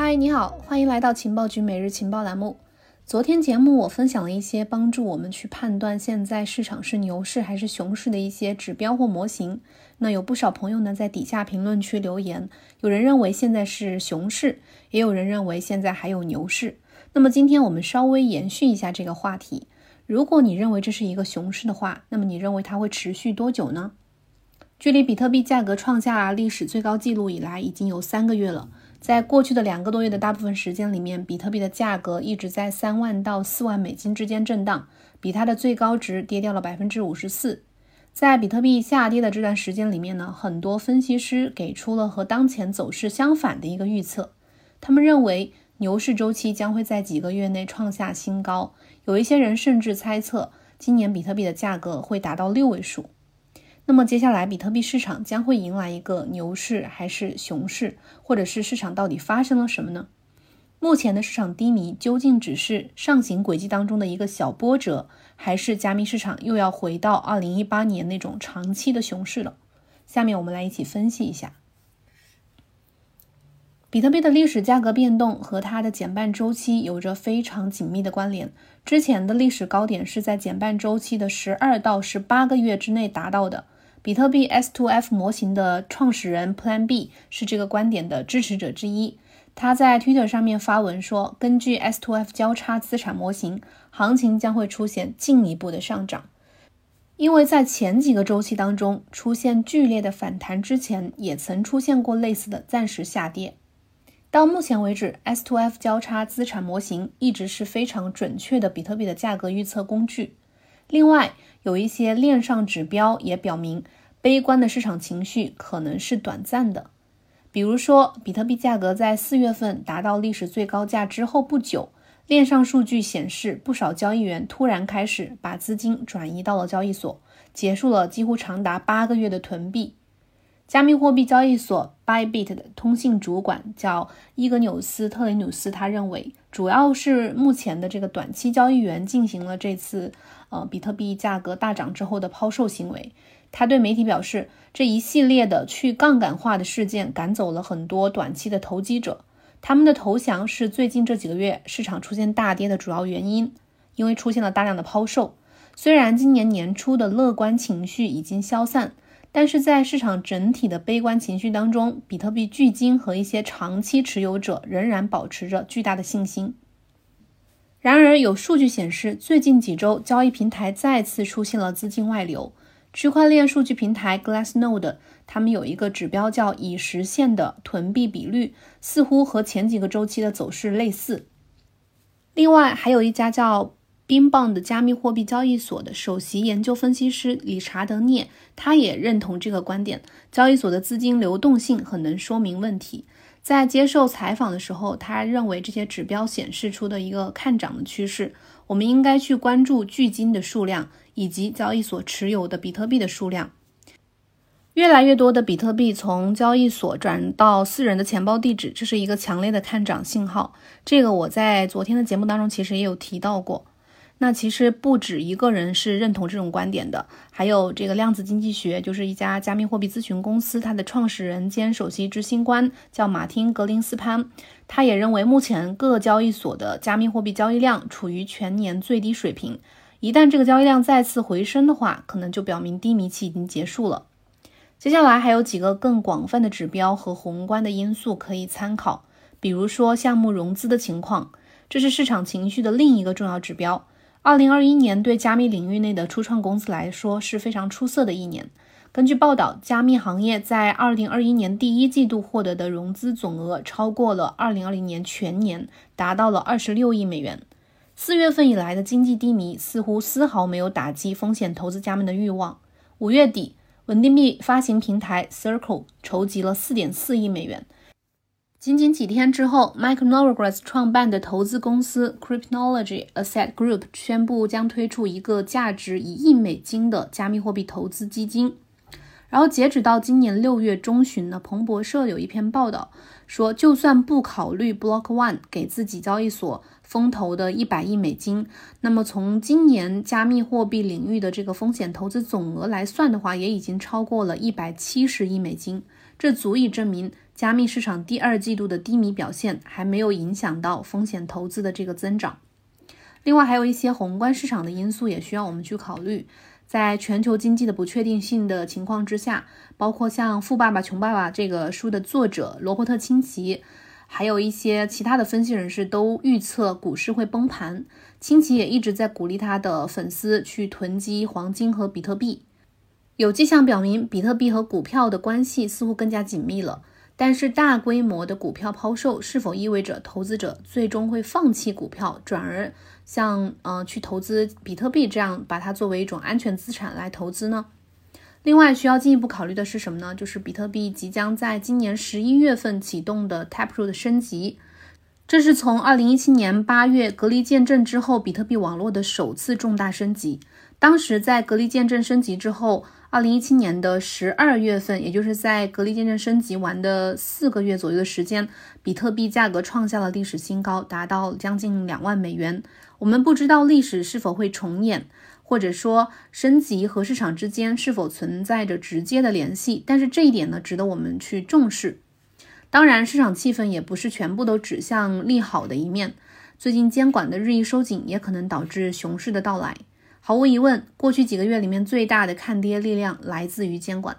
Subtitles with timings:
[0.00, 2.58] 嗨，你好，欢迎来到情报局每日情报栏目。
[3.04, 9.60] 昨天节目我分享了一些帮助我们去判断现在市场是牛市还是熊市的一些指标或模型。
[9.98, 12.48] 那有不少朋友呢在底下评论区留言，
[12.80, 14.60] 有人认为现在是熊市，
[14.92, 16.78] 也有人认为现在还有牛市。
[17.14, 19.66] 那么今天我们稍微延续一下这个话题。
[20.06, 23.90] 如果你认为这是一个熊市的话，那么你认为它会持续多久呢？
[24.78, 28.68] 距离比特币价格创下历史最高纪录以来，已经有三个月了。
[29.00, 34.88] 在过去的两个多月的大部分时间里面，比特币的价格一直在三万到四万美金之间震荡，
[35.20, 37.62] 比它的最高值跌掉了百分之五十四。
[38.12, 44.32] 在比特币下跌的这段时间里面呢，很多分析师给出了和当前走势相反的一个预测。
[44.80, 53.08] 他们认为牛市周期将会在几个月内创下新高，有一些人甚至猜测今年比特币的价格会达到六位数。
[53.88, 60.08] 那么接下来，比特币市场将会迎来一个牛市还是熊市，或者是市场到底发生了什么呢？
[60.78, 69.56] 目前的市场低迷究竟只是上行轨迹当中的一个小波折，还是加密市场又要回到二零一八年那种长期的熊市了？
[70.06, 71.54] 下面我们来一起分析一下。
[73.88, 78.52] 比特币的历史价格变动和它的减半周期有着非常紧密的关联。
[78.84, 83.64] 之前的历史高点是在减半周期的十二到十八个月之内达到的。
[84.08, 89.18] 比特币 S2F 模型的创始人 Plan B 是这个观点的支持者之一。
[89.54, 96.24] 他在 Twitter 上面发文说，根据 S2F 交叉资产模型，行情将会出现进一步的上涨。
[97.18, 103.56] 因为在前几个周期当中出现剧烈的反弹之前，也曾出现过类似的暂时下跌。
[104.30, 110.36] 到目前为止，S2F 交叉资产模型一直是非常准确的比特币的价格预测工具。
[110.88, 111.34] 另外，
[111.64, 113.84] 有一些链上指标也表明。
[114.20, 116.90] 悲观的市场情绪可能是短暂的，
[117.52, 121.90] 比如说，比特币价格在四月份达到历史最高价之后不久，
[122.26, 127.20] 链上数据显示，不少交易员突然开始把资金转移到了交易所，
[127.54, 129.94] 结束了几乎长达八个月的囤币。
[130.66, 140.12] 加密货币交易所 Bybit 的通信主管叫伊格纽斯·特雷努斯，他认为，主要是目前的这个短期交易员进行了这次
[140.50, 143.12] 呃比特币价格大涨之后的抛售行为。
[143.50, 149.24] 他对媒体表示，这一系列的去杠杆化的事件赶走了很多短期的投机者，
[149.60, 153.52] 他们的投降是最近这几个月市场出现大跌的主要原因，
[153.96, 155.34] 因为出现了大量的抛售。
[155.74, 158.92] 虽然今年年初的乐观情绪已经消散，
[159.32, 166.54] 但是在市场整体的悲观情绪当中，比特币巨鲸和一些长期持有者仍然保持着巨大的信心。
[167.80, 172.52] 然而，有数据显示，最近几周交易平台再次出现了资金外流。
[172.98, 181.28] 区块链数据平台 Glassnode，他们有一个指标叫已实现的囤币比率，似乎和前几个周期的走势类似。
[182.34, 183.76] 另外，还有一家叫
[184.08, 193.04] 冰棒的加密货币交易所的首席研究分析师理查德涅，他也认同这个观点：交易所的资金流动性很能说明问题。
[193.40, 198.34] 在接受采访的时候，他认为这些指标显示出的一个看涨的趋势。
[198.66, 203.50] 我们应该去关注巨金的数量以及交易所持有的比特币的数量。
[204.74, 210.54] 越来越多的比特币从交易所转到私人的钱包地址，这是一个强烈的看涨信号。
[210.84, 213.66] 这个我在昨天的节目当中其实也有提到过。
[214.20, 224.28] 那其实不止一个人是认同这种观点的，还有这个量子经济学，就是一家加密货币咨询公司，它的创始人兼首席执行官叫马丁格林斯潘，
[224.66, 229.60] 他也认为目前各交易所的加密货币交易量处于全年最低水平，
[230.00, 234.04] 一旦这个交易量再次回升的话，可能就表明低迷期已经结束了。
[234.78, 239.04] 接下来还有几个更广泛的指标和宏观的因素可以参考，
[239.40, 241.32] 比如说项目融资的情况，
[241.68, 243.86] 这是市场情绪的另一个重要指标。
[244.22, 248.48] 二零二一年对加密领域内的初创公司来说是非常出色的一年。
[248.92, 257.42] 根据报道，加密行业在二零二一年第一季度获得的融资总额超过了二零二零年全年，达到了二十六亿美元。
[258.00, 262.60] 四月份以来的经济低迷似乎丝毫没有打击风险投资家们的欲望。
[262.98, 263.56] 五月底，
[263.86, 267.66] 稳定币发行平台 Circle 筹集了四点四亿美元。
[268.60, 278.56] 仅仅几天之后，Mike Novogratz 创办的投资公司 Cryptology Asset Group 宣布将推出一个价值一亿美金的加密货币投资基金。
[279.28, 282.92] 然后，截止到今年六月中旬呢，彭博社有一篇报道
[283.26, 288.46] 说，就算不考虑 Block One 给自己交易所风投的一百亿美金，
[288.80, 295.82] 那么从今年加密货币领域的这个风险投资总额来算的话，也已经超过了一百七十亿美金。
[296.18, 297.12] 这足以证明。
[297.34, 302.38] 加密市场第二季度的低迷表现还没有影响到风险投资的这个增长。
[303.22, 306.26] 另外，还有一些宏观市场的因素也需要我们去考虑。
[306.66, 309.46] 在全球经济的不确定性的情况之下，
[309.76, 313.62] 包括像《富爸爸穷爸爸》这个书的作者罗伯特清崎，
[314.10, 317.84] 还有一些其他的分析人士都预测股市会崩盘。
[318.18, 322.42] 清崎也一直在鼓励他的粉丝去囤积黄金和比特币。
[323.16, 326.82] 有迹象表明，比特币和股票的关系似乎更加紧密了。
[327.14, 332.72] 但是，大规模的股票抛售是否意味着投资者最终会放弃股票，转而
[333.04, 337.66] 像呃去投资比特币这样把它作为一种安全资产来投资呢？
[338.48, 340.14] 另外，需要进一步考虑的是什么呢？
[340.14, 344.58] 就是比特币即将在今年十一月份启动的 Taproot 升级，
[345.26, 350.40] 这是从二零一七年八月隔离见证之后，比特币网络的首次重大升级。
[350.78, 352.86] 当时在隔离见证升级之后。
[353.10, 358.46] 二零一七年的十二月份，也就是在隔离见证升级完的四个月左右的时间，
[358.82, 362.62] 比特币价格创下了历史新高，达到将近两万美元。
[362.98, 365.06] 我们不知道历史是否会重演，
[365.42, 372.00] 或者说升级和市场之间是否存在着直接的联系，但是这一点呢，值得我们去重视。
[372.68, 376.12] 当然，市场气氛也不是全部都指向利好的一面，
[376.58, 379.74] 最近监管的日益收紧也可能导致熊市的到来。
[380.28, 384.18] 毫无疑问，过去几个月里面最大的看跌力量来自于监管。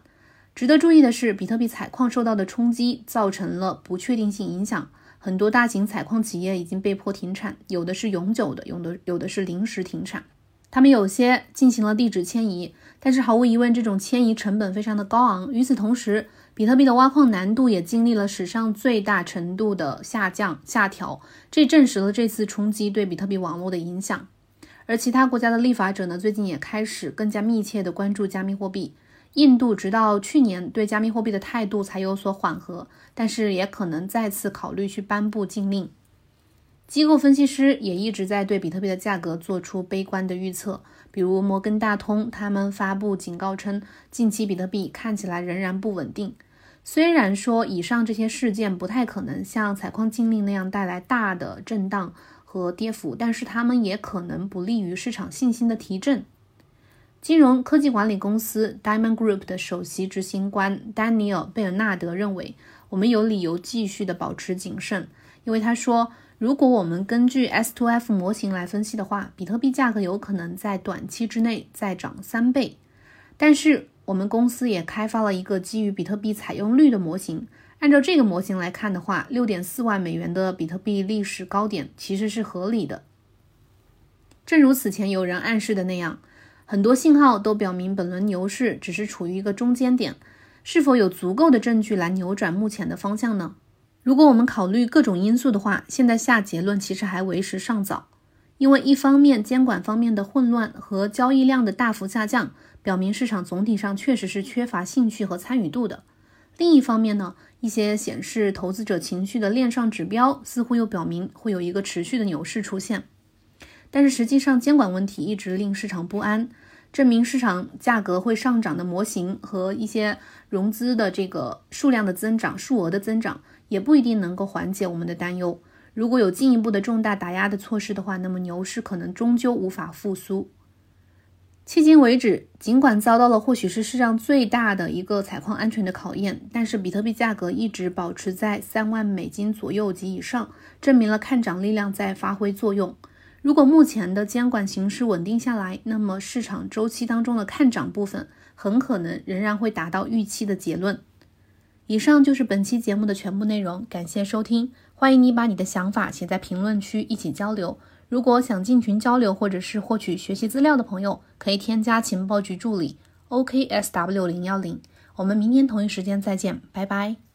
[0.56, 4.89] 值得注意的是，比特币采矿受到的冲击造成了不确定性影响，
[5.19, 10.23] 很多大型采矿企业已经被迫停产，有的是永久的，有的有的是临时停产。
[10.71, 15.53] 他们有些进行了地址迁移，但是毫无疑问，这种迁移成本非常的高昂。
[15.53, 21.21] 与此同时，比特币的挖矿难度也经历了史上最大程度的下降下调，
[21.51, 24.27] 这证实了这次冲击对比特币网络的影响。
[24.89, 28.95] 而其他国家的立法者呢，最近也开始更加密切地关注加密货币。
[29.33, 35.91] 印度直到去年对加密货币的态度才有所缓和，但是也可能再次考虑去颁布禁令。
[36.88, 40.81] 机构分析师也一直在对比特币的价格做出悲观的预测，
[41.12, 46.33] 比如摩根大通，他们发布警告称，近期比特币看起来仍然不稳定。
[46.83, 52.12] 虽然说以上这些事件不太可能像采矿禁令那样带来大的震荡。
[52.51, 56.25] 和跌幅，但是他们也可能不利于市场信心的提振。
[57.22, 62.56] 金融科技管理公司 Diamond Group 的首席执行官丹尼尔·贝尔纳德认为，
[62.90, 65.07] 我们有理由继续的保持谨慎，
[65.44, 72.78] 因为他说，如果我们根据 S2F 模型来分析的话，比特币价格有可能在短期之内再涨三倍。
[73.38, 77.48] 但是我们公司也开发了一个基于比特币采用率的模型。
[77.80, 83.04] 按照这个模型来看的话，六点四万美元的比特币历史高点其实是合理的。
[84.46, 86.20] 正如此前有人暗示的那样，
[86.66, 90.16] 很多信号都表明本轮牛市只是处于一个中间点。
[90.62, 93.56] 是否有足够的证据来扭转目前的方向呢？
[94.04, 98.08] 如果我们考虑各种因素的话，现在下结论其实还为时尚早。
[98.58, 102.52] 因为一方面监管方面的混乱和交易量的大幅下降，
[102.84, 106.04] 表明市场总体上确实是缺乏兴趣和参与度的。
[106.59, 107.35] 另一方面呢？
[107.61, 113.06] 一些显示投资者情绪的链上指标似乎又表明会有一个持续的牛市出现，
[113.89, 116.50] 但是实际上监管问题一直令市场不安，
[116.91, 120.17] 证明市场价格会上涨的模型和一些
[120.50, 125.61] 融资的这个数量的增长、数额的增长也不一定能够缓解我们的担忧。
[125.94, 130.51] 如果有进一步的重大打压的措施的话，那么牛市可能终究无法复苏。
[131.69, 140.49] 迄今为止，尽管遭到了或许是世上最大的一个采矿安全的考验，但是比特币价格一直保持在三万美金左右及以上，
[140.81, 142.95] 证明了看涨力量在发挥作用。
[143.44, 150.99] 如果目前的监管形势稳定下来，那么市场周期当中的看涨部分很可能仍然会达到预期的结论。
[151.85, 157.78] 以上就是本期节目的全部内容，感谢收听，欢迎你把你的想法写在评论区一起交流。
[158.09, 162.97] 如果想进群交流或者是获取学习资料的朋友，可以添加情报局助理
[163.30, 164.81] OKSW 零幺零。
[165.16, 167.29] 我们明天同一时间再见，拜拜。